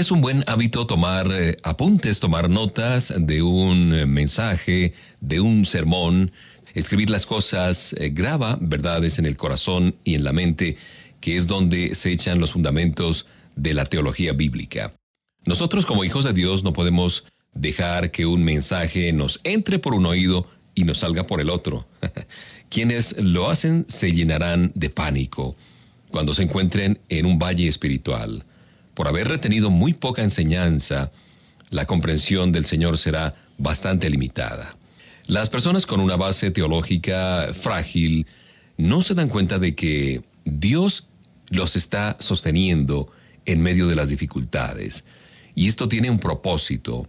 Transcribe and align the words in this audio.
Es 0.00 0.10
un 0.10 0.22
buen 0.22 0.44
hábito 0.46 0.86
tomar 0.86 1.28
eh, 1.30 1.58
apuntes, 1.62 2.20
tomar 2.20 2.48
notas 2.48 3.12
de 3.14 3.42
un 3.42 3.94
eh, 3.94 4.06
mensaje, 4.06 4.94
de 5.20 5.40
un 5.40 5.66
sermón, 5.66 6.32
escribir 6.72 7.10
las 7.10 7.26
cosas, 7.26 7.92
eh, 7.98 8.08
graba 8.08 8.56
verdades 8.62 9.18
en 9.18 9.26
el 9.26 9.36
corazón 9.36 9.94
y 10.02 10.14
en 10.14 10.24
la 10.24 10.32
mente, 10.32 10.78
que 11.20 11.36
es 11.36 11.46
donde 11.46 11.94
se 11.94 12.12
echan 12.12 12.40
los 12.40 12.52
fundamentos 12.52 13.26
de 13.56 13.74
la 13.74 13.84
teología 13.84 14.32
bíblica. 14.32 14.94
Nosotros 15.44 15.84
como 15.84 16.02
hijos 16.02 16.24
de 16.24 16.32
Dios 16.32 16.64
no 16.64 16.72
podemos 16.72 17.26
dejar 17.52 18.10
que 18.10 18.24
un 18.24 18.42
mensaje 18.42 19.12
nos 19.12 19.38
entre 19.44 19.78
por 19.78 19.92
un 19.92 20.06
oído 20.06 20.46
y 20.74 20.84
nos 20.84 20.98
salga 20.98 21.24
por 21.24 21.42
el 21.42 21.50
otro. 21.50 21.86
Quienes 22.70 23.18
lo 23.18 23.50
hacen 23.50 23.84
se 23.86 24.12
llenarán 24.12 24.72
de 24.74 24.88
pánico 24.88 25.56
cuando 26.10 26.32
se 26.32 26.42
encuentren 26.42 26.98
en 27.10 27.26
un 27.26 27.38
valle 27.38 27.68
espiritual 27.68 28.46
por 29.00 29.08
haber 29.08 29.28
retenido 29.28 29.70
muy 29.70 29.94
poca 29.94 30.22
enseñanza, 30.22 31.10
la 31.70 31.86
comprensión 31.86 32.52
del 32.52 32.66
Señor 32.66 32.98
será 32.98 33.34
bastante 33.56 34.10
limitada. 34.10 34.76
Las 35.26 35.48
personas 35.48 35.86
con 35.86 36.00
una 36.00 36.16
base 36.16 36.50
teológica 36.50 37.48
frágil 37.54 38.26
no 38.76 39.00
se 39.00 39.14
dan 39.14 39.30
cuenta 39.30 39.58
de 39.58 39.74
que 39.74 40.22
Dios 40.44 41.06
los 41.48 41.76
está 41.76 42.18
sosteniendo 42.20 43.10
en 43.46 43.62
medio 43.62 43.88
de 43.88 43.96
las 43.96 44.10
dificultades. 44.10 45.06
Y 45.54 45.68
esto 45.68 45.88
tiene 45.88 46.10
un 46.10 46.18
propósito. 46.18 47.08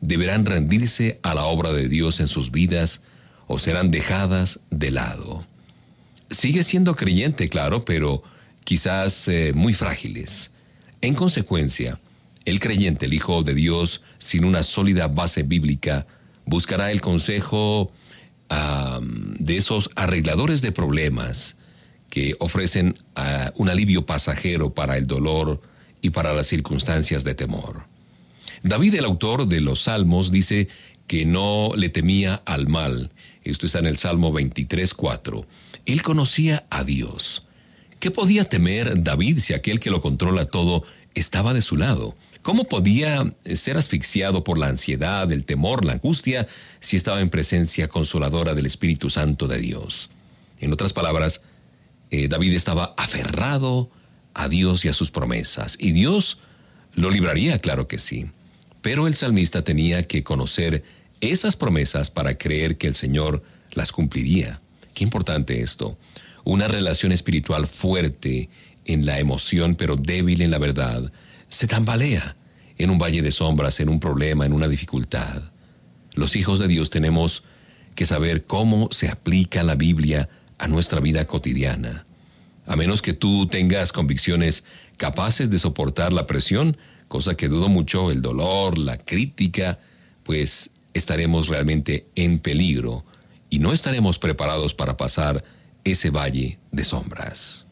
Deberán 0.00 0.44
rendirse 0.44 1.20
a 1.22 1.34
la 1.34 1.44
obra 1.44 1.72
de 1.72 1.88
Dios 1.88 2.18
en 2.18 2.26
sus 2.26 2.50
vidas 2.50 3.02
o 3.46 3.60
serán 3.60 3.92
dejadas 3.92 4.58
de 4.70 4.90
lado. 4.90 5.46
Sigue 6.30 6.64
siendo 6.64 6.96
creyente, 6.96 7.48
claro, 7.48 7.84
pero 7.84 8.24
quizás 8.64 9.28
eh, 9.28 9.52
muy 9.54 9.72
frágiles. 9.72 10.50
En 11.00 11.14
consecuencia, 11.14 11.98
el 12.44 12.60
creyente, 12.60 13.06
el 13.06 13.14
Hijo 13.14 13.42
de 13.42 13.54
Dios, 13.54 14.02
sin 14.18 14.44
una 14.44 14.62
sólida 14.62 15.08
base 15.08 15.42
bíblica, 15.42 16.06
buscará 16.44 16.90
el 16.90 17.00
consejo 17.00 17.92
de 19.38 19.56
esos 19.56 19.90
arregladores 19.94 20.62
de 20.62 20.72
problemas 20.72 21.56
que 22.08 22.34
ofrecen 22.40 22.98
un 23.56 23.68
alivio 23.68 24.06
pasajero 24.06 24.72
para 24.72 24.96
el 24.96 25.06
dolor 25.06 25.60
y 26.00 26.10
para 26.10 26.32
las 26.32 26.46
circunstancias 26.46 27.24
de 27.24 27.34
temor. 27.34 27.84
David, 28.62 28.94
el 28.94 29.04
autor 29.04 29.46
de 29.46 29.60
los 29.60 29.82
Salmos, 29.82 30.32
dice 30.32 30.68
que 31.06 31.26
no 31.26 31.72
le 31.76 31.90
temía 31.90 32.42
al 32.46 32.68
mal. 32.68 33.12
Esto 33.44 33.66
está 33.66 33.78
en 33.78 33.86
el 33.86 33.98
Salmo 33.98 34.32
23.4. 34.32 35.44
Él 35.86 36.02
conocía 36.02 36.66
a 36.70 36.84
Dios. 36.84 37.46
¿Qué 38.00 38.12
podía 38.12 38.44
temer 38.44 39.02
David 39.02 39.40
si 39.40 39.54
aquel 39.54 39.80
que 39.80 39.90
lo 39.90 40.00
controla 40.00 40.44
todo 40.44 40.84
estaba 41.14 41.52
de 41.52 41.62
su 41.62 41.76
lado? 41.76 42.14
¿Cómo 42.42 42.64
podía 42.64 43.34
ser 43.56 43.76
asfixiado 43.76 44.44
por 44.44 44.56
la 44.56 44.68
ansiedad, 44.68 45.30
el 45.32 45.44
temor, 45.44 45.84
la 45.84 45.94
angustia, 45.94 46.46
si 46.78 46.96
estaba 46.96 47.20
en 47.20 47.28
presencia 47.28 47.88
consoladora 47.88 48.54
del 48.54 48.66
Espíritu 48.66 49.10
Santo 49.10 49.48
de 49.48 49.58
Dios? 49.58 50.10
En 50.60 50.72
otras 50.72 50.92
palabras, 50.92 51.42
eh, 52.10 52.28
David 52.28 52.54
estaba 52.54 52.94
aferrado 52.96 53.90
a 54.32 54.48
Dios 54.48 54.84
y 54.84 54.88
a 54.88 54.94
sus 54.94 55.10
promesas, 55.10 55.76
y 55.80 55.90
Dios 55.90 56.38
lo 56.94 57.10
libraría, 57.10 57.60
claro 57.60 57.88
que 57.88 57.98
sí. 57.98 58.30
Pero 58.80 59.08
el 59.08 59.14
salmista 59.14 59.62
tenía 59.62 60.06
que 60.06 60.22
conocer 60.22 60.84
esas 61.20 61.56
promesas 61.56 62.10
para 62.10 62.38
creer 62.38 62.78
que 62.78 62.86
el 62.86 62.94
Señor 62.94 63.42
las 63.72 63.90
cumpliría. 63.90 64.60
Qué 64.94 65.02
importante 65.02 65.62
esto 65.62 65.98
una 66.48 66.66
relación 66.66 67.12
espiritual 67.12 67.66
fuerte 67.66 68.48
en 68.86 69.04
la 69.04 69.18
emoción 69.18 69.74
pero 69.74 69.96
débil 69.96 70.40
en 70.40 70.50
la 70.50 70.56
verdad, 70.56 71.12
se 71.46 71.66
tambalea 71.66 72.38
en 72.78 72.88
un 72.88 72.98
valle 72.98 73.20
de 73.20 73.32
sombras, 73.32 73.80
en 73.80 73.90
un 73.90 74.00
problema, 74.00 74.46
en 74.46 74.54
una 74.54 74.66
dificultad. 74.66 75.42
Los 76.14 76.36
hijos 76.36 76.58
de 76.58 76.66
Dios 76.66 76.88
tenemos 76.88 77.42
que 77.94 78.06
saber 78.06 78.46
cómo 78.46 78.88
se 78.92 79.08
aplica 79.08 79.62
la 79.62 79.74
Biblia 79.74 80.30
a 80.56 80.68
nuestra 80.68 81.00
vida 81.00 81.26
cotidiana. 81.26 82.06
A 82.64 82.76
menos 82.76 83.02
que 83.02 83.12
tú 83.12 83.46
tengas 83.48 83.92
convicciones 83.92 84.64
capaces 84.96 85.50
de 85.50 85.58
soportar 85.58 86.14
la 86.14 86.26
presión, 86.26 86.78
cosa 87.08 87.34
que 87.34 87.48
dudo 87.48 87.68
mucho, 87.68 88.10
el 88.10 88.22
dolor, 88.22 88.78
la 88.78 88.96
crítica, 88.96 89.80
pues 90.22 90.70
estaremos 90.94 91.48
realmente 91.48 92.06
en 92.14 92.38
peligro 92.38 93.04
y 93.50 93.58
no 93.58 93.74
estaremos 93.74 94.18
preparados 94.18 94.72
para 94.72 94.96
pasar 94.96 95.44
ese 95.90 96.10
valle 96.10 96.58
de 96.70 96.84
sombras. 96.84 97.68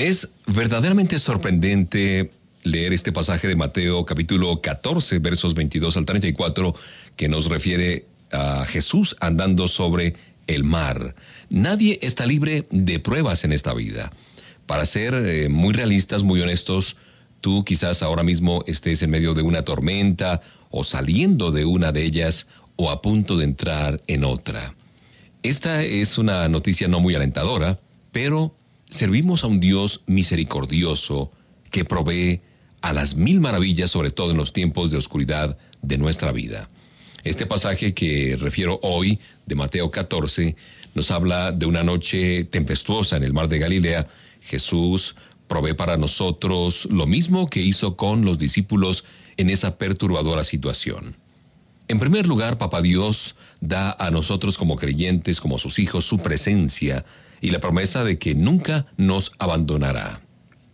Es 0.00 0.36
verdaderamente 0.46 1.18
sorprendente 1.18 2.30
leer 2.62 2.94
este 2.94 3.12
pasaje 3.12 3.48
de 3.48 3.54
Mateo 3.54 4.06
capítulo 4.06 4.62
14 4.62 5.18
versos 5.18 5.52
22 5.52 5.94
al 5.98 6.06
34 6.06 6.74
que 7.16 7.28
nos 7.28 7.50
refiere 7.50 8.06
a 8.32 8.64
Jesús 8.64 9.14
andando 9.20 9.68
sobre 9.68 10.14
el 10.46 10.64
mar. 10.64 11.14
Nadie 11.50 11.98
está 12.00 12.24
libre 12.24 12.66
de 12.70 12.98
pruebas 12.98 13.44
en 13.44 13.52
esta 13.52 13.74
vida. 13.74 14.10
Para 14.64 14.86
ser 14.86 15.12
eh, 15.12 15.50
muy 15.50 15.74
realistas, 15.74 16.22
muy 16.22 16.40
honestos, 16.40 16.96
tú 17.42 17.62
quizás 17.62 18.02
ahora 18.02 18.22
mismo 18.22 18.64
estés 18.66 19.02
en 19.02 19.10
medio 19.10 19.34
de 19.34 19.42
una 19.42 19.66
tormenta 19.66 20.40
o 20.70 20.82
saliendo 20.82 21.52
de 21.52 21.66
una 21.66 21.92
de 21.92 22.04
ellas 22.04 22.46
o 22.76 22.90
a 22.90 23.02
punto 23.02 23.36
de 23.36 23.44
entrar 23.44 24.00
en 24.06 24.24
otra. 24.24 24.74
Esta 25.42 25.82
es 25.82 26.16
una 26.16 26.48
noticia 26.48 26.88
no 26.88 27.00
muy 27.00 27.14
alentadora, 27.14 27.78
pero 28.12 28.54
servimos 28.90 29.44
a 29.44 29.46
un 29.46 29.60
Dios 29.60 30.02
misericordioso 30.06 31.30
que 31.70 31.84
provee 31.84 32.42
a 32.82 32.92
las 32.92 33.14
mil 33.14 33.40
maravillas, 33.40 33.90
sobre 33.90 34.10
todo 34.10 34.32
en 34.32 34.36
los 34.36 34.52
tiempos 34.52 34.90
de 34.90 34.98
oscuridad 34.98 35.56
de 35.82 35.98
nuestra 35.98 36.32
vida. 36.32 36.68
Este 37.22 37.46
pasaje 37.46 37.94
que 37.94 38.36
refiero 38.40 38.80
hoy, 38.82 39.20
de 39.46 39.54
Mateo 39.54 39.90
14, 39.90 40.56
nos 40.94 41.10
habla 41.10 41.52
de 41.52 41.66
una 41.66 41.84
noche 41.84 42.44
tempestuosa 42.44 43.16
en 43.16 43.24
el 43.24 43.32
mar 43.32 43.48
de 43.48 43.58
Galilea. 43.58 44.08
Jesús 44.40 45.14
provee 45.46 45.74
para 45.74 45.96
nosotros 45.96 46.88
lo 46.90 47.06
mismo 47.06 47.48
que 47.48 47.60
hizo 47.60 47.96
con 47.96 48.24
los 48.24 48.38
discípulos 48.38 49.04
en 49.36 49.50
esa 49.50 49.76
perturbadora 49.76 50.44
situación. 50.44 51.16
En 51.88 51.98
primer 51.98 52.26
lugar, 52.26 52.56
Papá 52.56 52.82
Dios 52.82 53.36
da 53.60 53.94
a 53.98 54.10
nosotros 54.10 54.56
como 54.56 54.76
creyentes, 54.76 55.40
como 55.40 55.58
sus 55.58 55.78
hijos, 55.78 56.04
su 56.04 56.18
presencia 56.18 57.04
y 57.40 57.50
la 57.50 57.60
promesa 57.60 58.04
de 58.04 58.18
que 58.18 58.34
nunca 58.34 58.86
nos 58.96 59.32
abandonará. 59.38 60.22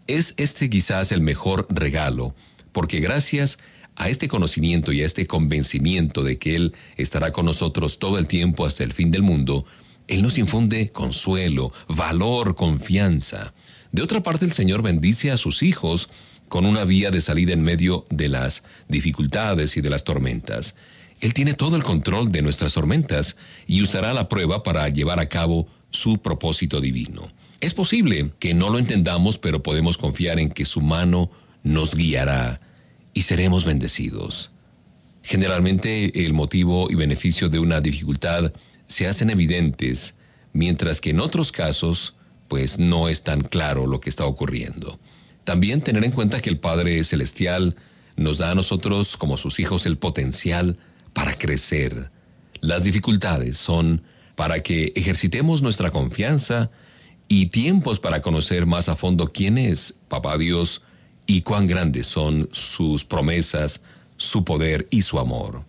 Es 0.06 0.34
este 0.36 0.70
quizás 0.70 1.12
el 1.12 1.20
mejor 1.20 1.66
regalo, 1.70 2.34
porque 2.72 3.00
gracias 3.00 3.58
a 3.96 4.08
este 4.08 4.28
conocimiento 4.28 4.92
y 4.92 5.02
a 5.02 5.06
este 5.06 5.26
convencimiento 5.26 6.22
de 6.22 6.38
que 6.38 6.54
Él 6.54 6.74
estará 6.96 7.32
con 7.32 7.46
nosotros 7.46 7.98
todo 7.98 8.18
el 8.18 8.26
tiempo 8.26 8.66
hasta 8.66 8.84
el 8.84 8.92
fin 8.92 9.10
del 9.10 9.22
mundo, 9.22 9.64
Él 10.06 10.22
nos 10.22 10.38
infunde 10.38 10.90
consuelo, 10.90 11.72
valor, 11.88 12.54
confianza. 12.54 13.54
De 13.92 14.02
otra 14.02 14.22
parte, 14.22 14.44
el 14.44 14.52
Señor 14.52 14.82
bendice 14.82 15.30
a 15.30 15.36
sus 15.36 15.62
hijos 15.62 16.10
con 16.48 16.66
una 16.66 16.84
vía 16.84 17.10
de 17.10 17.20
salida 17.20 17.52
en 17.52 17.62
medio 17.62 18.04
de 18.10 18.28
las 18.28 18.64
dificultades 18.88 19.76
y 19.76 19.80
de 19.80 19.90
las 19.90 20.04
tormentas. 20.04 20.76
Él 21.20 21.32
tiene 21.32 21.54
todo 21.54 21.76
el 21.76 21.82
control 21.82 22.30
de 22.30 22.42
nuestras 22.42 22.74
tormentas 22.74 23.36
y 23.66 23.82
usará 23.82 24.12
la 24.12 24.28
prueba 24.28 24.62
para 24.62 24.88
llevar 24.90 25.18
a 25.18 25.28
cabo 25.28 25.66
su 25.96 26.18
propósito 26.18 26.80
divino. 26.80 27.30
Es 27.60 27.74
posible 27.74 28.30
que 28.38 28.54
no 28.54 28.70
lo 28.70 28.78
entendamos, 28.78 29.38
pero 29.38 29.62
podemos 29.62 29.98
confiar 29.98 30.38
en 30.38 30.50
que 30.50 30.64
su 30.64 30.80
mano 30.80 31.30
nos 31.62 31.94
guiará 31.94 32.60
y 33.14 33.22
seremos 33.22 33.64
bendecidos. 33.64 34.50
Generalmente 35.22 36.24
el 36.24 36.34
motivo 36.34 36.88
y 36.90 36.94
beneficio 36.94 37.48
de 37.48 37.58
una 37.58 37.80
dificultad 37.80 38.52
se 38.86 39.08
hacen 39.08 39.30
evidentes, 39.30 40.18
mientras 40.52 41.00
que 41.00 41.10
en 41.10 41.20
otros 41.20 41.50
casos, 41.50 42.14
pues 42.46 42.78
no 42.78 43.08
es 43.08 43.22
tan 43.22 43.40
claro 43.40 43.86
lo 43.86 43.98
que 44.00 44.10
está 44.10 44.26
ocurriendo. 44.26 45.00
También 45.44 45.80
tener 45.80 46.04
en 46.04 46.12
cuenta 46.12 46.40
que 46.40 46.50
el 46.50 46.60
Padre 46.60 47.02
Celestial 47.02 47.74
nos 48.16 48.38
da 48.38 48.52
a 48.52 48.54
nosotros 48.54 49.16
como 49.16 49.36
sus 49.36 49.58
hijos 49.58 49.86
el 49.86 49.98
potencial 49.98 50.76
para 51.12 51.36
crecer. 51.36 52.10
Las 52.60 52.84
dificultades 52.84 53.56
son 53.58 54.02
para 54.36 54.62
que 54.62 54.92
ejercitemos 54.94 55.62
nuestra 55.62 55.90
confianza 55.90 56.70
y 57.26 57.46
tiempos 57.46 57.98
para 57.98 58.22
conocer 58.22 58.66
más 58.66 58.88
a 58.88 58.94
fondo 58.94 59.32
quién 59.32 59.58
es 59.58 59.96
Papá 60.08 60.38
Dios 60.38 60.82
y 61.26 61.40
cuán 61.40 61.66
grandes 61.66 62.06
son 62.06 62.48
sus 62.52 63.04
promesas, 63.04 63.82
su 64.16 64.44
poder 64.44 64.86
y 64.90 65.02
su 65.02 65.18
amor. 65.18 65.64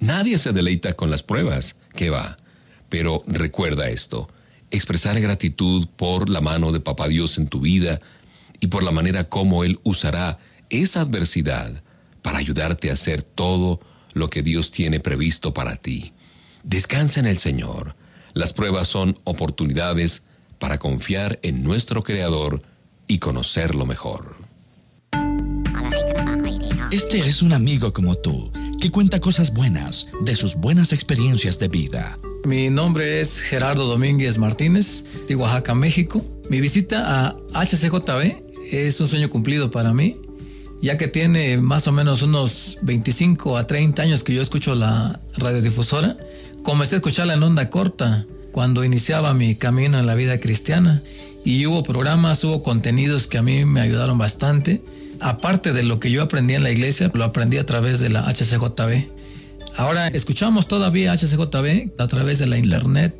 Nadie 0.00 0.38
se 0.38 0.52
deleita 0.52 0.94
con 0.94 1.10
las 1.10 1.22
pruebas, 1.22 1.76
que 1.94 2.08
va. 2.08 2.38
Pero 2.88 3.22
recuerda 3.26 3.88
esto, 3.88 4.28
expresar 4.70 5.20
gratitud 5.20 5.88
por 5.96 6.30
la 6.30 6.40
mano 6.40 6.72
de 6.72 6.80
Papá 6.80 7.08
Dios 7.08 7.36
en 7.38 7.48
tu 7.48 7.60
vida 7.60 8.00
y 8.60 8.68
por 8.68 8.82
la 8.82 8.92
manera 8.92 9.28
como 9.28 9.64
Él 9.64 9.80
usará 9.82 10.38
esa 10.70 11.02
adversidad 11.02 11.82
para 12.22 12.38
ayudarte 12.38 12.90
a 12.90 12.94
hacer 12.94 13.22
todo 13.22 13.80
lo 14.14 14.30
que 14.30 14.42
Dios 14.42 14.70
tiene 14.70 15.00
previsto 15.00 15.52
para 15.52 15.76
ti. 15.76 16.12
Descansa 16.62 17.20
en 17.20 17.26
el 17.26 17.36
Señor 17.36 17.96
las 18.34 18.52
pruebas 18.52 18.88
son 18.88 19.16
oportunidades 19.24 20.24
para 20.58 20.78
confiar 20.78 21.38
en 21.42 21.62
nuestro 21.62 22.02
Creador 22.02 22.60
y 23.06 23.18
conocerlo 23.18 23.86
mejor. 23.86 24.34
Este 26.90 27.20
es 27.20 27.42
un 27.42 27.52
amigo 27.52 27.92
como 27.92 28.16
tú, 28.16 28.52
que 28.80 28.90
cuenta 28.90 29.20
cosas 29.20 29.52
buenas 29.52 30.08
de 30.22 30.36
sus 30.36 30.56
buenas 30.56 30.92
experiencias 30.92 31.58
de 31.58 31.68
vida. 31.68 32.18
Mi 32.44 32.70
nombre 32.70 33.20
es 33.20 33.40
Gerardo 33.40 33.86
Domínguez 33.86 34.38
Martínez, 34.38 35.04
de 35.26 35.34
Oaxaca, 35.34 35.74
México. 35.74 36.24
Mi 36.50 36.60
visita 36.60 37.26
a 37.26 37.36
HCJB 37.54 38.70
es 38.70 39.00
un 39.00 39.08
sueño 39.08 39.30
cumplido 39.30 39.70
para 39.70 39.94
mí, 39.94 40.16
ya 40.82 40.98
que 40.98 41.08
tiene 41.08 41.58
más 41.58 41.88
o 41.88 41.92
menos 41.92 42.22
unos 42.22 42.78
25 42.82 43.56
a 43.56 43.66
30 43.66 44.02
años 44.02 44.24
que 44.24 44.34
yo 44.34 44.42
escucho 44.42 44.74
la 44.74 45.20
radiodifusora 45.36 46.16
Comencé 46.64 46.94
a 46.94 46.98
escucharla 46.98 47.34
en 47.34 47.42
onda 47.42 47.68
corta 47.68 48.24
cuando 48.50 48.84
iniciaba 48.84 49.34
mi 49.34 49.54
camino 49.54 49.98
en 49.98 50.06
la 50.06 50.14
vida 50.14 50.40
cristiana 50.40 51.02
y 51.44 51.66
hubo 51.66 51.82
programas, 51.82 52.42
hubo 52.42 52.62
contenidos 52.62 53.26
que 53.26 53.36
a 53.36 53.42
mí 53.42 53.66
me 53.66 53.82
ayudaron 53.82 54.16
bastante. 54.16 54.80
Aparte 55.20 55.74
de 55.74 55.82
lo 55.82 56.00
que 56.00 56.10
yo 56.10 56.22
aprendí 56.22 56.54
en 56.54 56.62
la 56.62 56.70
iglesia, 56.70 57.10
lo 57.12 57.24
aprendí 57.24 57.58
a 57.58 57.66
través 57.66 58.00
de 58.00 58.08
la 58.08 58.22
HCJB. 58.22 59.04
Ahora 59.76 60.08
escuchamos 60.08 60.66
todavía 60.66 61.12
HCJB 61.12 62.00
a 62.00 62.06
través 62.06 62.38
de 62.38 62.46
la 62.46 62.56
internet 62.56 63.14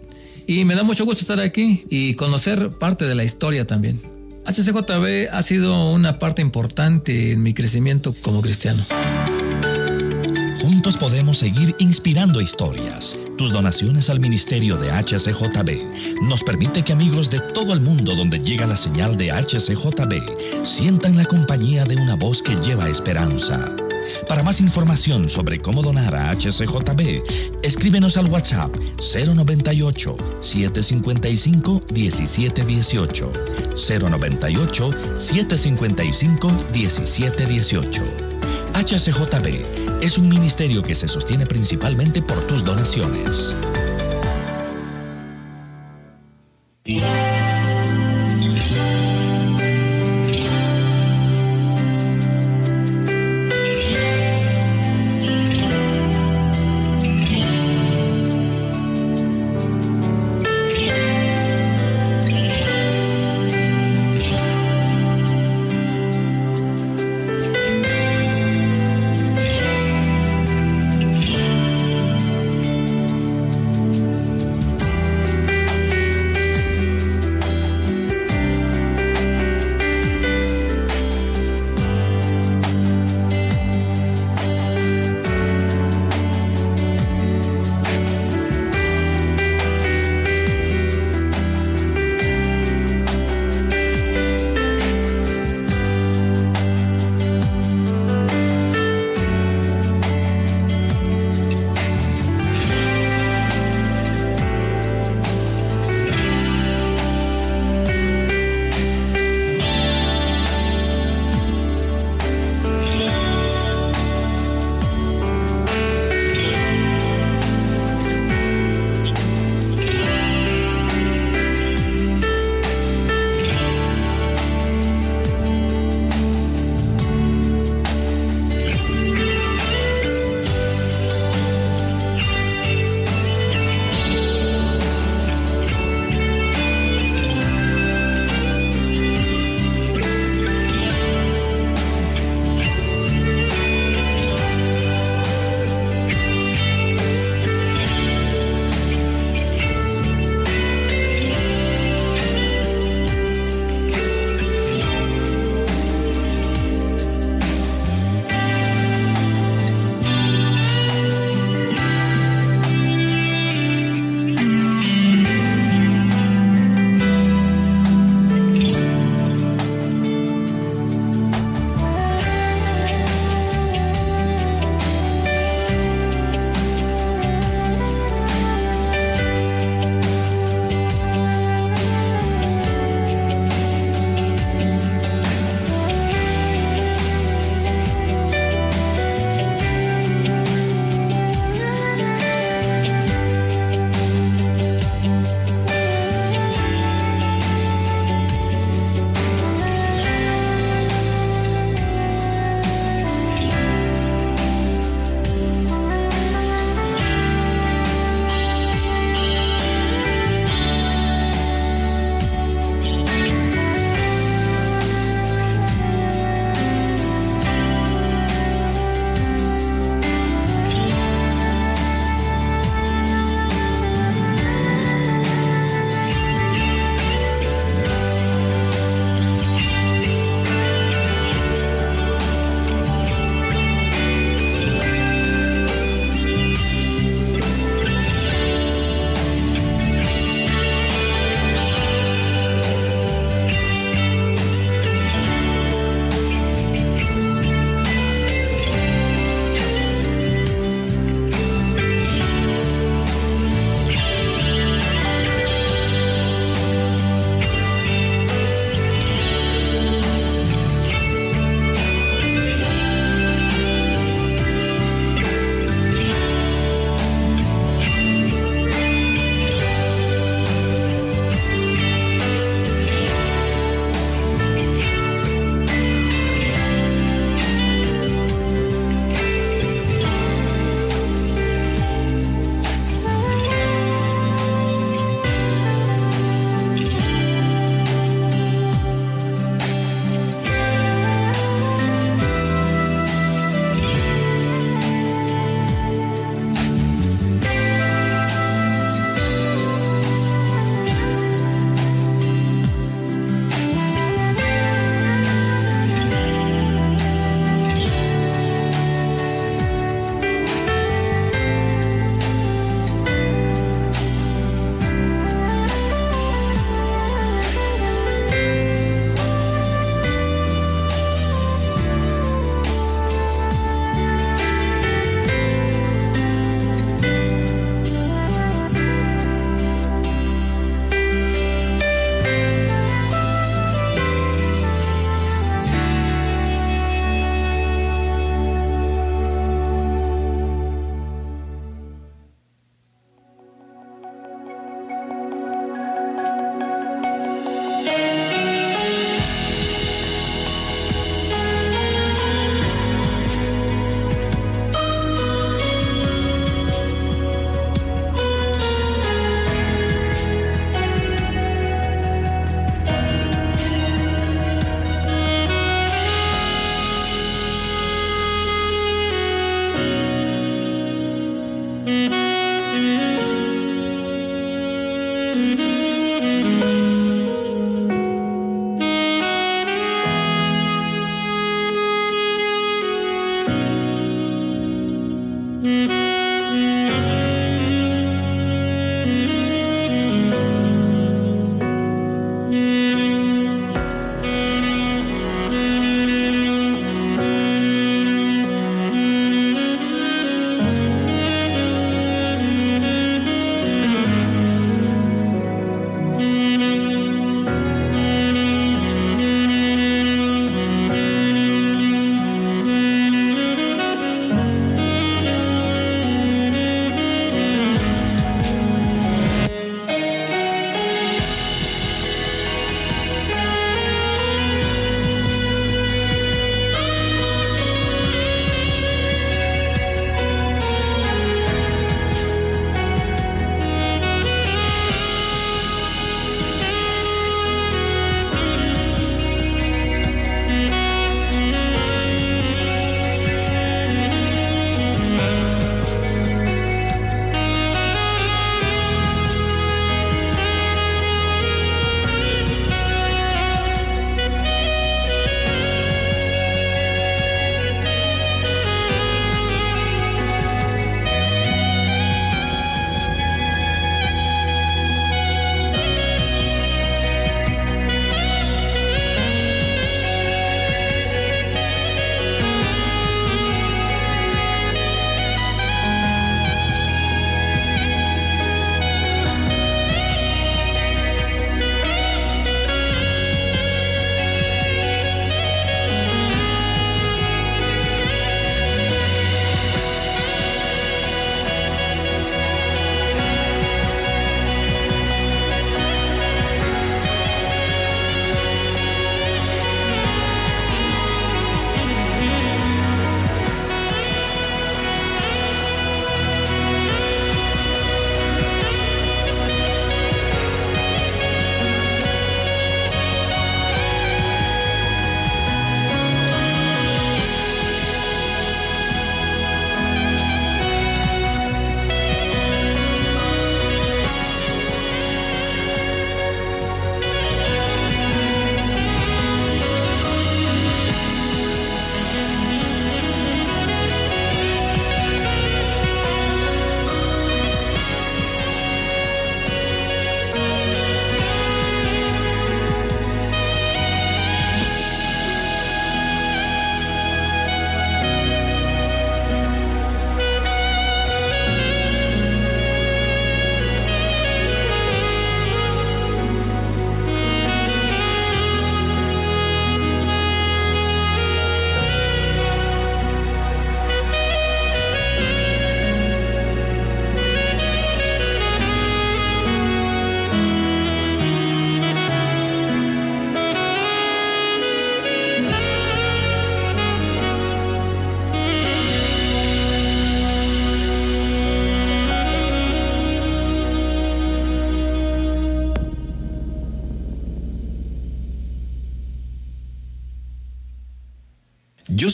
y 0.47 0.65
me 0.65 0.75
da 0.75 0.83
mucho 0.83 1.05
gusto 1.05 1.21
estar 1.21 1.41
aquí 1.41 1.85
y 1.91 2.15
conocer 2.15 2.71
parte 2.71 3.05
de 3.05 3.15
la 3.15 3.25
historia 3.25 3.67
también. 3.67 4.01
HCJB 4.47 5.29
ha 5.31 5.43
sido 5.43 5.91
una 5.93 6.19
parte 6.19 6.41
importante 6.41 7.33
en 7.33 7.43
mi 7.43 7.53
crecimiento 7.53 8.15
como 8.23 8.41
cristiano. 8.41 8.83
Juntos 10.61 10.97
podemos 10.97 11.39
seguir 11.39 11.75
inspirando 11.79 12.41
historias. 12.41 13.19
Tus 13.37 13.53
donaciones 13.53 14.09
al 14.09 14.21
ministerio 14.21 14.77
de 14.77 14.91
HCJB 14.91 16.23
nos 16.29 16.43
permite 16.43 16.83
que 16.83 16.93
amigos 16.93 17.29
de 17.29 17.41
todo 17.41 17.73
el 17.73 17.81
mundo 17.81 18.15
donde 18.15 18.39
llega 18.39 18.67
la 18.67 18.77
señal 18.77 19.17
de 19.17 19.31
HCJB 19.33 20.65
sientan 20.65 21.17
la 21.17 21.25
compañía 21.25 21.85
de 21.85 21.97
una 21.97 22.15
voz 22.15 22.43
que 22.43 22.57
lleva 22.57 22.89
esperanza. 22.89 23.75
Para 24.29 24.43
más 24.43 24.61
información 24.61 25.29
sobre 25.29 25.59
cómo 25.59 25.83
donar 25.83 26.15
a 26.15 26.31
HCJB, 26.31 27.23
escríbenos 27.63 28.17
al 28.17 28.27
WhatsApp 28.27 28.75
098 28.99 30.17
755 30.41 31.83
1718 31.93 33.33
098 33.75 34.91
755 35.17 36.51
1718 36.73 38.34
HCJB 38.75 40.03
es 40.03 40.19
un 40.19 40.29
ministerio 40.29 40.83
que 40.83 40.97
se 40.97 41.07
sostiene 41.07 41.47
principalmente 41.47 42.21
por 42.21 42.45
tus 42.49 42.65
donaciones. 42.65 43.55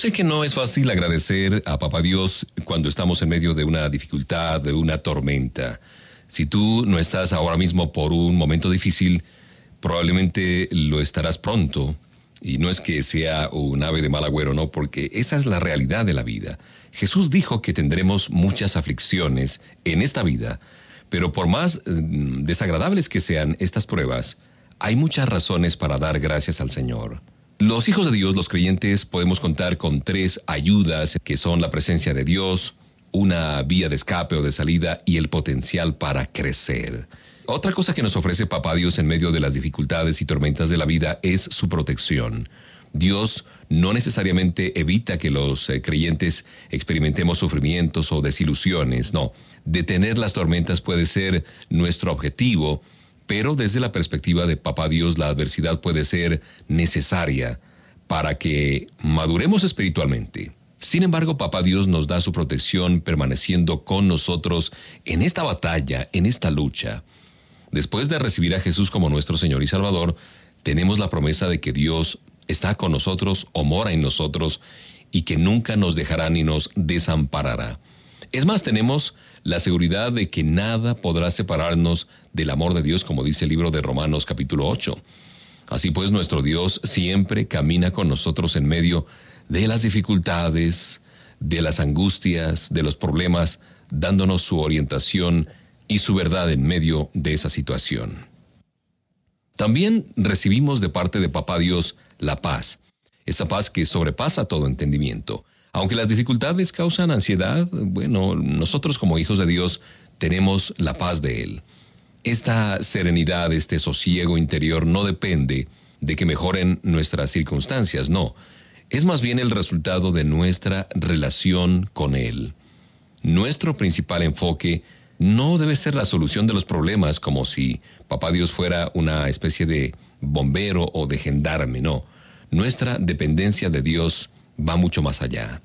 Sé 0.01 0.13
que 0.13 0.25
no 0.25 0.45
es 0.45 0.55
fácil 0.55 0.89
agradecer 0.89 1.63
a 1.67 1.79
Papá 1.79 2.01
Dios 2.01 2.47
cuando 2.65 2.89
estamos 2.89 3.21
en 3.21 3.29
medio 3.29 3.53
de 3.53 3.65
una 3.65 3.87
dificultad, 3.91 4.59
de 4.59 4.73
una 4.73 4.97
tormenta. 4.97 5.79
Si 6.27 6.47
tú 6.47 6.87
no 6.87 6.99
estás 6.99 7.35
ahora 7.35 7.59
mismo 7.59 7.93
por 7.93 8.15
un 8.15 8.35
momento 8.35 8.71
difícil, 8.71 9.23
probablemente 9.81 10.71
lo 10.73 11.03
estarás 11.03 11.37
pronto. 11.37 11.95
Y 12.41 12.57
no 12.57 12.71
es 12.71 12.81
que 12.81 13.03
sea 13.03 13.51
un 13.53 13.83
ave 13.83 14.01
de 14.01 14.09
mal 14.09 14.25
agüero, 14.25 14.55
no, 14.55 14.71
porque 14.71 15.11
esa 15.13 15.37
es 15.37 15.45
la 15.45 15.61
realidad 15.61 16.07
de 16.07 16.15
la 16.15 16.23
vida. 16.23 16.59
Jesús 16.93 17.29
dijo 17.29 17.61
que 17.61 17.75
tendremos 17.75 18.31
muchas 18.31 18.77
aflicciones 18.77 19.61
en 19.85 20.01
esta 20.01 20.23
vida, 20.23 20.61
pero 21.11 21.31
por 21.31 21.47
más 21.47 21.83
mm, 21.85 22.45
desagradables 22.45 23.11
que 23.11 23.21
sean 23.21 23.55
estas 23.61 23.85
pruebas, 23.85 24.39
hay 24.79 24.97
muchas 24.97 25.29
razones 25.29 25.77
para 25.77 25.99
dar 25.99 26.21
gracias 26.21 26.63
al 26.63 26.71
Señor. 26.71 27.21
Los 27.61 27.91
hijos 27.91 28.11
de 28.11 28.17
Dios, 28.17 28.35
los 28.35 28.49
creyentes, 28.49 29.05
podemos 29.05 29.39
contar 29.39 29.77
con 29.77 30.01
tres 30.01 30.41
ayudas 30.47 31.19
que 31.23 31.37
son 31.37 31.61
la 31.61 31.69
presencia 31.69 32.15
de 32.15 32.25
Dios, 32.25 32.73
una 33.13 33.63
vía 33.65 33.91
de 33.91 33.97
escape 33.97 34.35
o 34.37 34.43
de 34.43 34.51
salida 34.51 35.03
y 35.05 35.19
el 35.19 35.29
potencial 35.29 35.95
para 35.95 36.25
crecer. 36.25 37.07
Otra 37.45 37.73
cosa 37.73 37.93
que 37.93 38.03
nos 38.03 38.17
ofrece 38.17 38.47
Papá 38.47 38.75
Dios 38.77 38.99
en 38.99 39.07
medio 39.07 39.31
de 39.31 39.41
las 39.41 39.53
dificultades 39.53 40.23
y 40.23 40.25
tormentas 40.25 40.71
de 40.71 40.79
la 40.79 40.87
vida 40.87 41.21
es 41.23 41.43
su 41.43 41.69
protección. 41.69 42.49
Dios 42.95 43.45
no 43.69 43.93
necesariamente 43.93 44.81
evita 44.81 45.19
que 45.19 45.31
los 45.31 45.69
eh, 45.69 45.83
creyentes 45.83 46.47
experimentemos 46.71 47.37
sufrimientos 47.37 48.11
o 48.11 48.23
desilusiones, 48.23 49.13
no. 49.13 49.35
Detener 49.67 50.17
las 50.17 50.33
tormentas 50.33 50.81
puede 50.81 51.05
ser 51.05 51.45
nuestro 51.69 52.11
objetivo, 52.11 52.81
pero 53.31 53.55
desde 53.55 53.79
la 53.79 53.93
perspectiva 53.93 54.45
de 54.45 54.57
Papá 54.57 54.89
Dios, 54.89 55.17
la 55.17 55.29
adversidad 55.29 55.81
puede 55.81 56.05
ser 56.05 56.41
necesaria 56.67 57.61
para 58.09 58.39
que 58.39 58.89
maduremos 58.99 59.63
espiritualmente. 59.63 60.51
Sin 60.79 61.05
embargo, 61.05 61.39
Papá 61.39 61.63
Dios 61.63 61.87
nos 61.87 62.09
da 62.09 62.21
su 62.21 62.33
protección 62.33 63.01
permaneciendo 63.01 63.85
con 63.85 64.09
nosotros 64.09 64.73
en 65.05 65.23
esta 65.23 65.45
batalla, 65.45 66.09
en 66.13 66.27
esta 66.27 66.51
lucha. 66.51 67.05
Después 67.71 68.09
de 68.09 68.19
recibir 68.19 68.53
a 68.53 68.61
Jesús 68.61 68.91
como 68.91 69.09
nuestro 69.09 69.37
Señor 69.37 69.63
y 69.63 69.69
Salvador, 69.69 70.17
tenemos 70.65 70.99
la 70.99 71.09
promesa 71.09 71.49
de 71.49 71.61
que 71.61 71.73
Dios 71.73 72.19
está 72.49 72.75
con 72.75 72.91
nosotros 72.91 73.47
o 73.53 73.63
mora 73.63 73.93
en 73.93 74.03
nosotros 74.03 74.61
y 75.13 75.23
que 75.23 75.37
nunca 75.37 75.77
nos 75.77 75.95
dejará 75.95 76.31
ni 76.31 76.43
nos 76.43 76.71
desamparará. 76.75 77.79
Es 78.33 78.45
más, 78.45 78.65
tenemos 78.65 79.15
la 79.43 79.61
seguridad 79.61 80.13
de 80.13 80.29
que 80.29 80.43
nada 80.43 80.97
podrá 80.97 81.31
separarnos 81.31 82.09
del 82.33 82.51
amor 82.51 82.75
de 82.75 82.83
Dios, 82.83 83.05
como 83.05 83.25
dice 83.25 83.45
el 83.45 83.51
libro 83.51 83.71
de 83.71 83.81
Romanos 83.81 84.27
capítulo 84.27 84.69
8. 84.69 84.99
Así 85.69 85.91
pues, 85.91 86.11
nuestro 86.11 86.43
Dios 86.43 86.81
siempre 86.85 87.47
camina 87.47 87.93
con 87.93 88.09
nosotros 88.09 88.57
en 88.57 88.67
medio 88.67 89.07
de 89.49 89.69
las 89.69 89.83
dificultades, 89.83 91.03
de 91.39 91.63
las 91.63 91.81
angustias, 91.81 92.73
de 92.73 92.83
los 92.83 92.97
problemas, 92.97 93.61
dándonos 93.91 94.43
su 94.43 94.61
orientación 94.61 95.49
y 95.89 95.99
su 95.99 96.15
verdad 96.15 96.51
en 96.51 96.63
medio 96.63 97.11
de 97.15 97.33
esa 97.33 97.49
situación. 97.49 98.27
También 99.57 100.07
recibimos 100.17 100.81
de 100.81 100.89
parte 100.89 101.21
de 101.21 101.29
Papá 101.29 101.59
Dios 101.59 101.97
la 102.19 102.37
paz, 102.37 102.81
esa 103.27 103.49
paz 103.49 103.71
que 103.71 103.87
sobrepasa 103.87 104.45
todo 104.45 104.67
entendimiento. 104.67 105.45
Aunque 105.73 105.95
las 105.95 106.09
dificultades 106.09 106.73
causan 106.73 107.11
ansiedad, 107.11 107.67
bueno, 107.71 108.35
nosotros 108.35 108.99
como 108.99 109.19
hijos 109.19 109.39
de 109.39 109.47
Dios 109.47 109.81
tenemos 110.19 110.75
la 110.79 110.95
paz 110.95 111.23
de 111.23 111.43
Él. 111.43 111.63
Esta 112.25 112.83
serenidad, 112.83 113.53
este 113.53 113.79
sosiego 113.79 114.37
interior 114.37 114.85
no 114.87 115.05
depende 115.05 115.69
de 116.01 116.17
que 116.17 116.27
mejoren 116.27 116.81
nuestras 116.83 117.31
circunstancias, 117.31 118.11
no. 118.11 118.35
Es 118.91 119.05
más 119.05 119.21
bien 119.21 119.39
el 119.39 119.51
resultado 119.51 120.11
de 120.13 120.25
nuestra 120.25 120.89
relación 120.95 121.89
con 121.93 122.17
Él. 122.17 122.53
Nuestro 123.23 123.77
principal 123.77 124.23
enfoque 124.23 124.83
no 125.19 125.59
debe 125.59 125.77
ser 125.77 125.95
la 125.95 126.05
solución 126.05 126.47
de 126.47 126.55
los 126.55 126.65
problemas 126.65 127.21
como 127.21 127.45
si 127.45 127.81
Papá 128.09 128.33
Dios 128.33 128.51
fuera 128.51 128.91
una 128.95 129.29
especie 129.29 129.67
de 129.67 129.95
bombero 130.21 130.91
o 130.93 131.07
de 131.07 131.19
gendarme, 131.19 131.81
no. 131.81 132.05
Nuestra 132.51 132.99
dependencia 132.99 133.71
de 133.71 133.83
Dios 133.83 134.31
va 134.69 134.77
mucho 134.77 135.03
más 135.03 135.23
allá. 135.23 135.61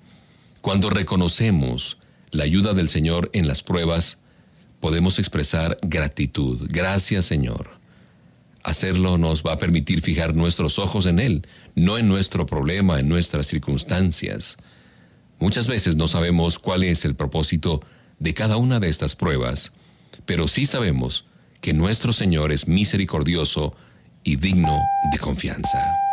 Cuando 0.61 0.89
reconocemos 0.89 1.97
la 2.31 2.43
ayuda 2.43 2.73
del 2.73 2.89
Señor 2.89 3.29
en 3.33 3.47
las 3.47 3.63
pruebas, 3.63 4.19
podemos 4.79 5.19
expresar 5.19 5.77
gratitud. 5.81 6.67
Gracias 6.69 7.25
Señor. 7.25 7.79
Hacerlo 8.63 9.19
nos 9.19 9.43
va 9.43 9.53
a 9.53 9.57
permitir 9.59 10.01
fijar 10.01 10.35
nuestros 10.35 10.79
ojos 10.79 11.05
en 11.05 11.19
Él, 11.19 11.47
no 11.75 11.99
en 11.99 12.07
nuestro 12.07 12.47
problema, 12.47 12.99
en 12.99 13.07
nuestras 13.07 13.45
circunstancias. 13.45 14.57
Muchas 15.39 15.67
veces 15.67 15.95
no 15.95 16.07
sabemos 16.07 16.57
cuál 16.57 16.83
es 16.83 17.05
el 17.05 17.15
propósito 17.15 17.81
de 18.19 18.33
cada 18.33 18.57
una 18.57 18.79
de 18.79 18.89
estas 18.89 19.15
pruebas, 19.15 19.73
pero 20.25 20.47
sí 20.47 20.65
sabemos 20.65 21.25
que 21.61 21.73
nuestro 21.73 22.13
Señor 22.13 22.51
es 22.51 22.67
misericordioso 22.67 23.75
y 24.23 24.37
digno 24.37 24.79
de 25.11 25.19
confianza. 25.19 26.04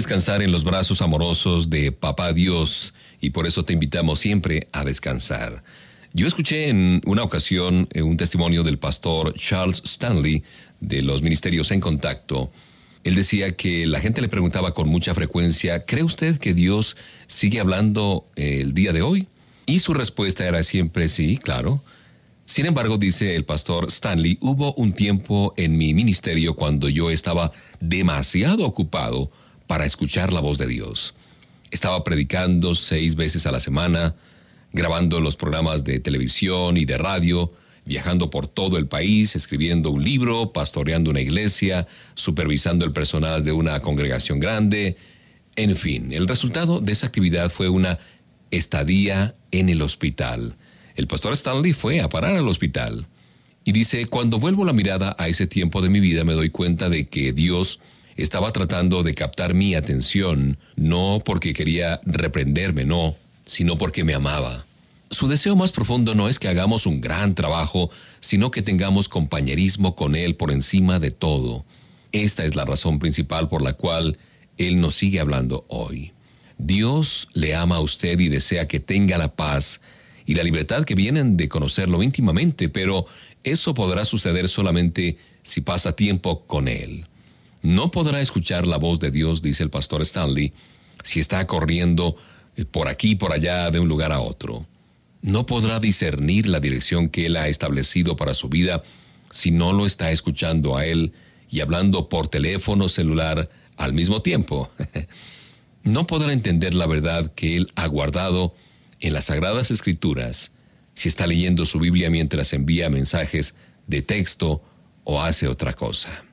Descansar 0.00 0.40
en 0.40 0.50
los 0.50 0.64
brazos 0.64 1.02
amorosos 1.02 1.68
de 1.68 1.92
Papá 1.92 2.32
Dios 2.32 2.94
y 3.20 3.30
por 3.30 3.46
eso 3.46 3.64
te 3.64 3.74
invitamos 3.74 4.18
siempre 4.18 4.66
a 4.72 4.82
descansar. 4.82 5.62
Yo 6.14 6.26
escuché 6.26 6.70
en 6.70 7.02
una 7.04 7.22
ocasión 7.22 7.86
eh, 7.92 8.00
un 8.00 8.16
testimonio 8.16 8.62
del 8.62 8.78
pastor 8.78 9.34
Charles 9.34 9.82
Stanley 9.84 10.42
de 10.80 11.02
los 11.02 11.20
Ministerios 11.20 11.70
en 11.70 11.80
Contacto. 11.80 12.50
Él 13.04 13.14
decía 13.14 13.54
que 13.54 13.86
la 13.86 14.00
gente 14.00 14.22
le 14.22 14.30
preguntaba 14.30 14.72
con 14.72 14.88
mucha 14.88 15.14
frecuencia, 15.14 15.84
¿cree 15.84 16.02
usted 16.02 16.38
que 16.38 16.54
Dios 16.54 16.96
sigue 17.26 17.60
hablando 17.60 18.24
eh, 18.36 18.62
el 18.62 18.72
día 18.72 18.94
de 18.94 19.02
hoy? 19.02 19.28
Y 19.66 19.80
su 19.80 19.92
respuesta 19.92 20.48
era 20.48 20.62
siempre 20.62 21.10
sí, 21.10 21.36
claro. 21.36 21.82
Sin 22.46 22.64
embargo, 22.64 22.96
dice 22.96 23.36
el 23.36 23.44
pastor 23.44 23.88
Stanley, 23.88 24.38
hubo 24.40 24.72
un 24.76 24.94
tiempo 24.94 25.52
en 25.58 25.76
mi 25.76 25.92
ministerio 25.92 26.56
cuando 26.56 26.88
yo 26.88 27.10
estaba 27.10 27.52
demasiado 27.80 28.64
ocupado 28.64 29.30
para 29.70 29.84
escuchar 29.84 30.32
la 30.32 30.40
voz 30.40 30.58
de 30.58 30.66
Dios. 30.66 31.14
Estaba 31.70 32.02
predicando 32.02 32.74
seis 32.74 33.14
veces 33.14 33.46
a 33.46 33.52
la 33.52 33.60
semana, 33.60 34.16
grabando 34.72 35.20
los 35.20 35.36
programas 35.36 35.84
de 35.84 36.00
televisión 36.00 36.76
y 36.76 36.84
de 36.84 36.98
radio, 36.98 37.52
viajando 37.86 38.30
por 38.30 38.48
todo 38.48 38.78
el 38.78 38.88
país, 38.88 39.36
escribiendo 39.36 39.92
un 39.92 40.02
libro, 40.02 40.52
pastoreando 40.52 41.10
una 41.10 41.20
iglesia, 41.20 41.86
supervisando 42.16 42.84
el 42.84 42.90
personal 42.90 43.44
de 43.44 43.52
una 43.52 43.78
congregación 43.78 44.40
grande. 44.40 44.96
En 45.54 45.76
fin, 45.76 46.12
el 46.12 46.26
resultado 46.26 46.80
de 46.80 46.90
esa 46.90 47.06
actividad 47.06 47.48
fue 47.48 47.68
una 47.68 48.00
estadía 48.50 49.36
en 49.52 49.68
el 49.68 49.82
hospital 49.82 50.56
el 51.00 51.06
pastor 51.06 51.32
Stanley 51.32 51.72
fue 51.72 52.00
a 52.00 52.08
parar 52.08 52.36
al 52.36 52.46
hospital 52.48 53.06
y 53.64 53.72
dice, 53.72 54.04
cuando 54.06 54.38
vuelvo 54.38 54.64
la 54.64 54.72
mirada 54.72 55.16
a 55.18 55.28
ese 55.28 55.46
tiempo 55.46 55.80
de 55.80 55.88
mi 55.88 56.00
vida 56.00 56.24
me 56.24 56.34
doy 56.34 56.50
cuenta 56.50 56.90
de 56.90 57.06
que 57.06 57.32
Dios 57.32 57.80
estaba 58.16 58.52
tratando 58.52 59.02
de 59.02 59.14
captar 59.14 59.54
mi 59.54 59.74
atención, 59.74 60.58
no 60.76 61.22
porque 61.24 61.54
quería 61.54 62.00
reprenderme, 62.04 62.84
no, 62.84 63.16
sino 63.46 63.78
porque 63.78 64.04
me 64.04 64.14
amaba. 64.14 64.66
Su 65.10 65.26
deseo 65.26 65.56
más 65.56 65.72
profundo 65.72 66.14
no 66.14 66.28
es 66.28 66.38
que 66.38 66.48
hagamos 66.48 66.86
un 66.86 67.00
gran 67.00 67.34
trabajo, 67.34 67.90
sino 68.20 68.50
que 68.50 68.62
tengamos 68.62 69.08
compañerismo 69.08 69.96
con 69.96 70.14
Él 70.14 70.36
por 70.36 70.52
encima 70.52 71.00
de 71.00 71.10
todo. 71.10 71.64
Esta 72.12 72.44
es 72.44 72.54
la 72.54 72.64
razón 72.64 72.98
principal 72.98 73.48
por 73.48 73.62
la 73.62 73.72
cual 73.72 74.18
Él 74.56 74.80
nos 74.80 74.94
sigue 74.94 75.18
hablando 75.18 75.64
hoy. 75.68 76.12
Dios 76.58 77.28
le 77.34 77.56
ama 77.56 77.76
a 77.76 77.80
usted 77.80 78.20
y 78.20 78.28
desea 78.28 78.68
que 78.68 78.78
tenga 78.78 79.18
la 79.18 79.34
paz 79.34 79.80
y 80.26 80.34
la 80.34 80.44
libertad 80.44 80.84
que 80.84 80.94
vienen 80.94 81.36
de 81.36 81.48
conocerlo 81.48 82.02
íntimamente, 82.02 82.68
pero 82.68 83.06
eso 83.42 83.74
podrá 83.74 84.04
suceder 84.04 84.48
solamente 84.48 85.18
si 85.42 85.60
pasa 85.60 85.96
tiempo 85.96 86.46
con 86.46 86.68
Él. 86.68 87.06
No 87.62 87.90
podrá 87.90 88.20
escuchar 88.20 88.66
la 88.66 88.78
voz 88.78 89.00
de 89.00 89.10
Dios, 89.10 89.42
dice 89.42 89.62
el 89.62 89.70
pastor 89.70 90.02
Stanley, 90.02 90.52
si 91.02 91.20
está 91.20 91.46
corriendo 91.46 92.16
eh, 92.56 92.64
por 92.64 92.88
aquí 92.88 93.10
y 93.10 93.14
por 93.16 93.32
allá 93.32 93.70
de 93.70 93.80
un 93.80 93.88
lugar 93.88 94.12
a 94.12 94.20
otro. 94.20 94.66
No 95.22 95.44
podrá 95.44 95.80
discernir 95.80 96.46
la 96.46 96.60
dirección 96.60 97.08
que 97.08 97.26
Él 97.26 97.36
ha 97.36 97.48
establecido 97.48 98.16
para 98.16 98.34
su 98.34 98.48
vida 98.48 98.82
si 99.30 99.50
no 99.50 99.72
lo 99.72 99.86
está 99.86 100.10
escuchando 100.10 100.76
a 100.76 100.86
Él 100.86 101.12
y 101.50 101.60
hablando 101.60 102.08
por 102.08 102.28
teléfono 102.28 102.88
celular 102.88 103.50
al 103.76 103.92
mismo 103.92 104.22
tiempo. 104.22 104.70
no 105.82 106.06
podrá 106.06 106.32
entender 106.32 106.74
la 106.74 106.86
verdad 106.86 107.32
que 107.34 107.56
Él 107.56 107.70
ha 107.74 107.86
guardado 107.86 108.54
en 109.00 109.12
las 109.12 109.26
Sagradas 109.26 109.70
Escrituras 109.70 110.52
si 110.94 111.08
está 111.08 111.26
leyendo 111.26 111.66
su 111.66 111.78
Biblia 111.78 112.10
mientras 112.10 112.52
envía 112.52 112.90
mensajes 112.90 113.56
de 113.86 114.02
texto 114.02 114.62
o 115.04 115.22
hace 115.22 115.48
otra 115.48 115.74
cosa. 115.74 116.24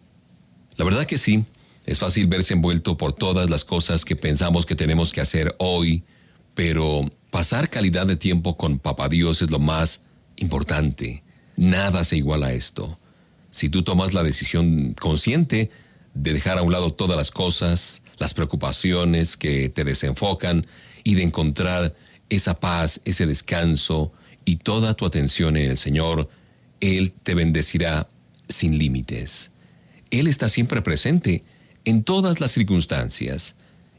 La 0.78 0.86
verdad 0.86 1.08
que 1.08 1.18
sí, 1.18 1.44
es 1.88 2.00
fácil 2.00 2.28
verse 2.28 2.54
envuelto 2.54 2.98
por 2.98 3.12
todas 3.12 3.50
las 3.50 3.66
cosas 3.66 4.06
que 4.06 4.16
pensamos 4.16 4.66
que 4.68 4.76
tenemos 4.76 5.12
que 5.12 5.22
hacer 5.22 5.56
hoy, 5.58 6.04
pero 6.54 7.12
pasar 7.32 7.70
calidad 7.70 8.06
de 8.06 8.16
tiempo 8.16 8.58
con 8.58 8.78
Papá 8.78 9.10
Dios 9.10 9.42
es 9.42 9.50
lo 9.50 9.58
más 9.58 10.04
importante. 10.36 11.24
Nada 11.56 12.04
se 12.04 12.18
iguala 12.18 12.48
a 12.48 12.54
esto. 12.54 13.00
Si 13.50 13.70
tú 13.70 13.82
tomas 13.82 14.14
la 14.14 14.22
decisión 14.22 14.94
consciente 14.94 15.72
de 16.14 16.34
dejar 16.34 16.60
a 16.60 16.62
un 16.62 16.72
lado 16.72 16.94
todas 16.94 17.18
las 17.18 17.32
cosas, 17.32 18.04
las 18.20 18.36
preocupaciones 18.36 19.36
que 19.36 19.70
te 19.70 19.84
desenfocan 19.84 20.68
y 21.04 21.16
de 21.16 21.24
encontrar 21.24 21.96
esa 22.30 22.60
paz, 22.60 23.02
ese 23.06 23.26
descanso 23.26 24.12
y 24.46 24.58
toda 24.58 24.94
tu 24.94 25.08
atención 25.08 25.58
en 25.58 25.72
el 25.72 25.78
Señor, 25.78 26.30
Él 26.82 27.14
te 27.14 27.34
bendecirá 27.34 28.10
sin 28.48 28.78
límites. 28.78 29.52
Él 30.12 30.28
está 30.28 30.50
siempre 30.50 30.82
presente 30.82 31.44
en 31.86 32.04
todas 32.04 32.40
las 32.40 32.52
circunstancias 32.52 33.56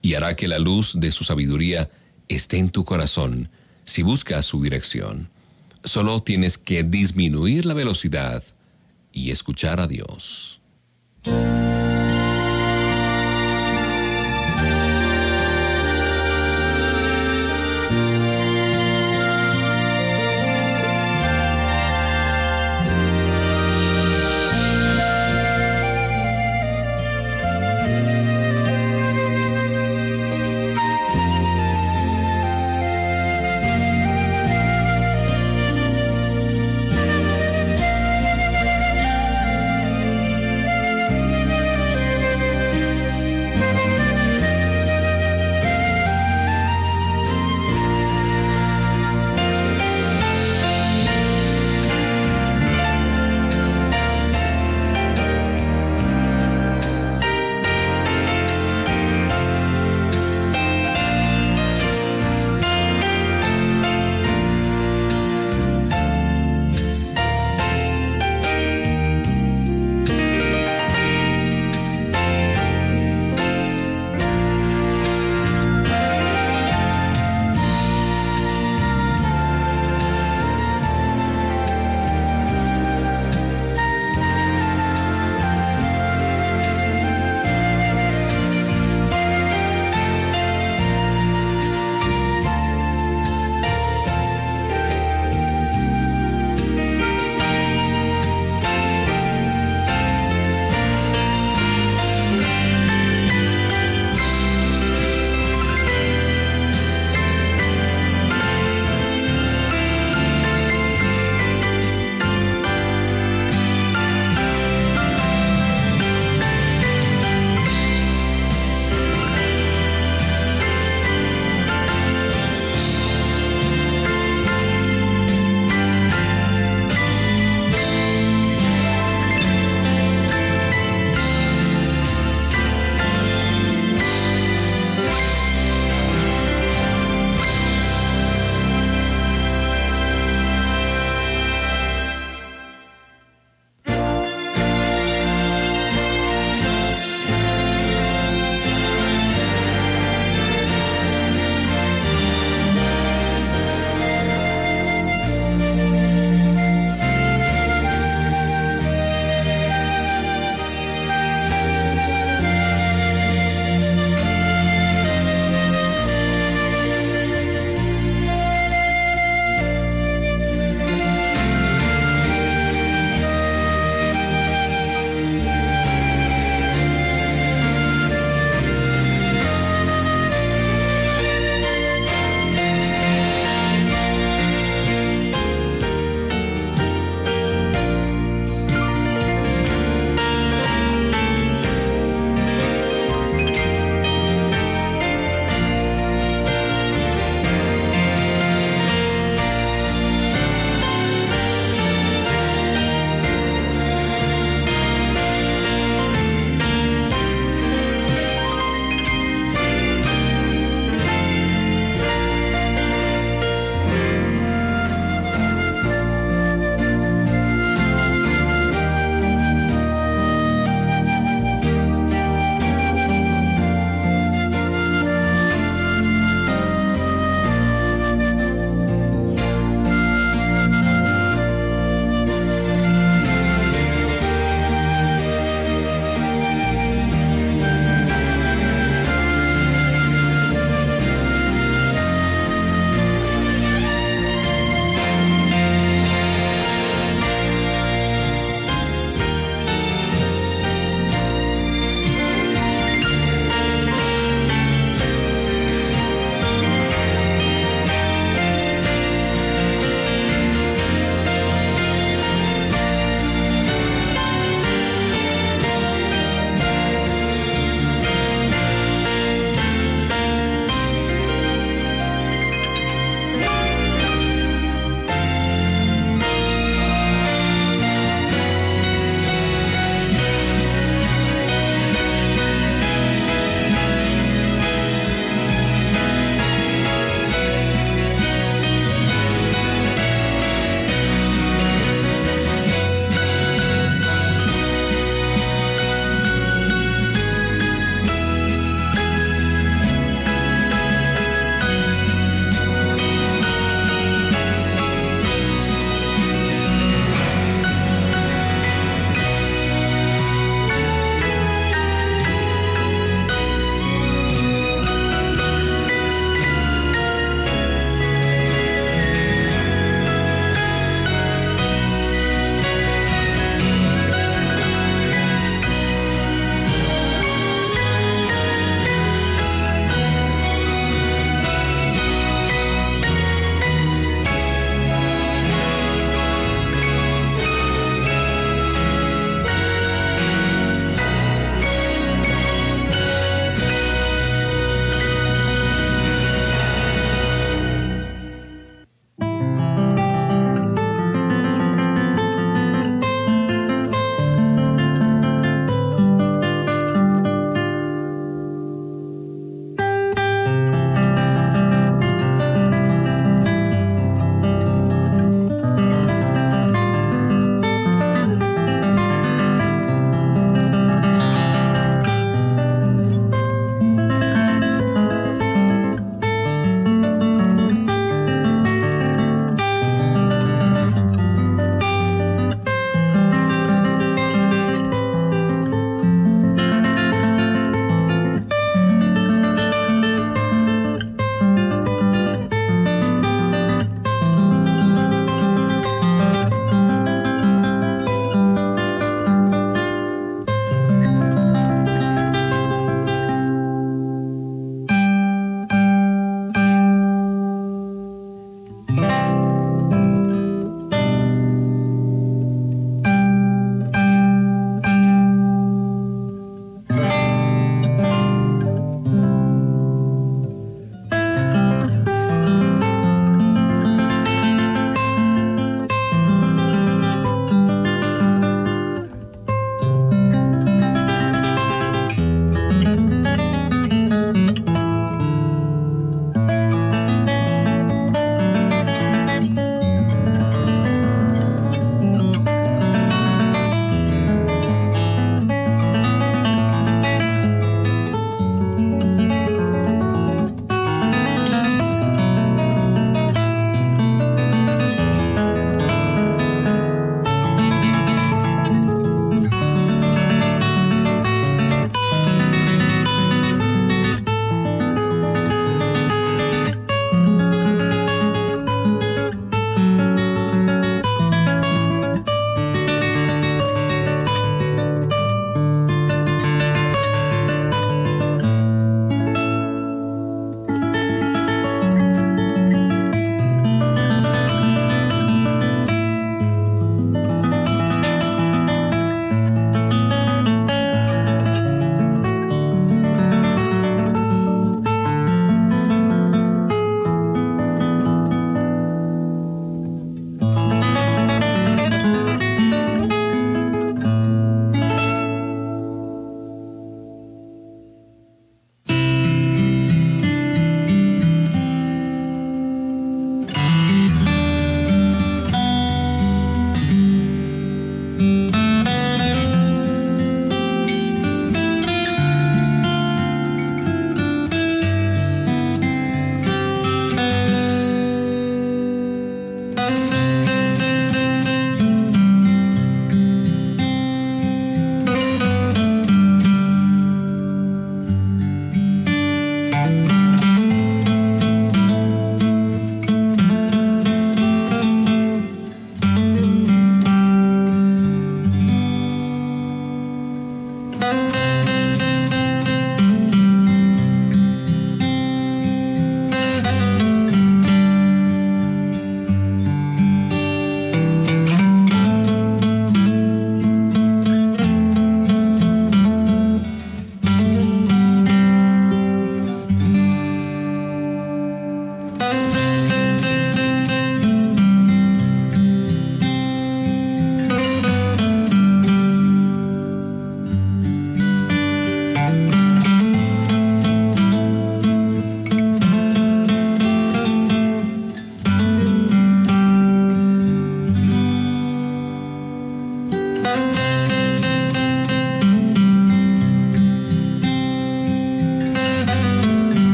y 0.00 0.14
hará 0.14 0.36
que 0.36 0.48
la 0.48 0.58
luz 0.58 0.94
de 0.96 1.10
su 1.10 1.24
sabiduría 1.24 1.90
esté 2.28 2.58
en 2.58 2.70
tu 2.70 2.84
corazón 2.84 3.50
si 3.84 4.02
buscas 4.02 4.44
su 4.44 4.62
dirección. 4.62 5.28
Solo 5.84 6.22
tienes 6.22 6.58
que 6.58 6.82
disminuir 6.82 7.66
la 7.66 7.74
velocidad 7.74 8.42
y 9.12 9.30
escuchar 9.30 9.80
a 9.80 9.86
Dios. 9.86 10.60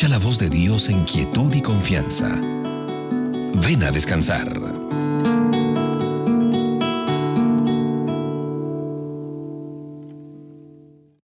Escucha 0.00 0.18
la 0.18 0.24
voz 0.24 0.38
de 0.38 0.48
Dios 0.48 0.88
en 0.88 1.04
quietud 1.04 1.52
y 1.54 1.60
confianza. 1.60 2.28
Ven 2.30 3.82
a 3.82 3.90
descansar. 3.90 4.59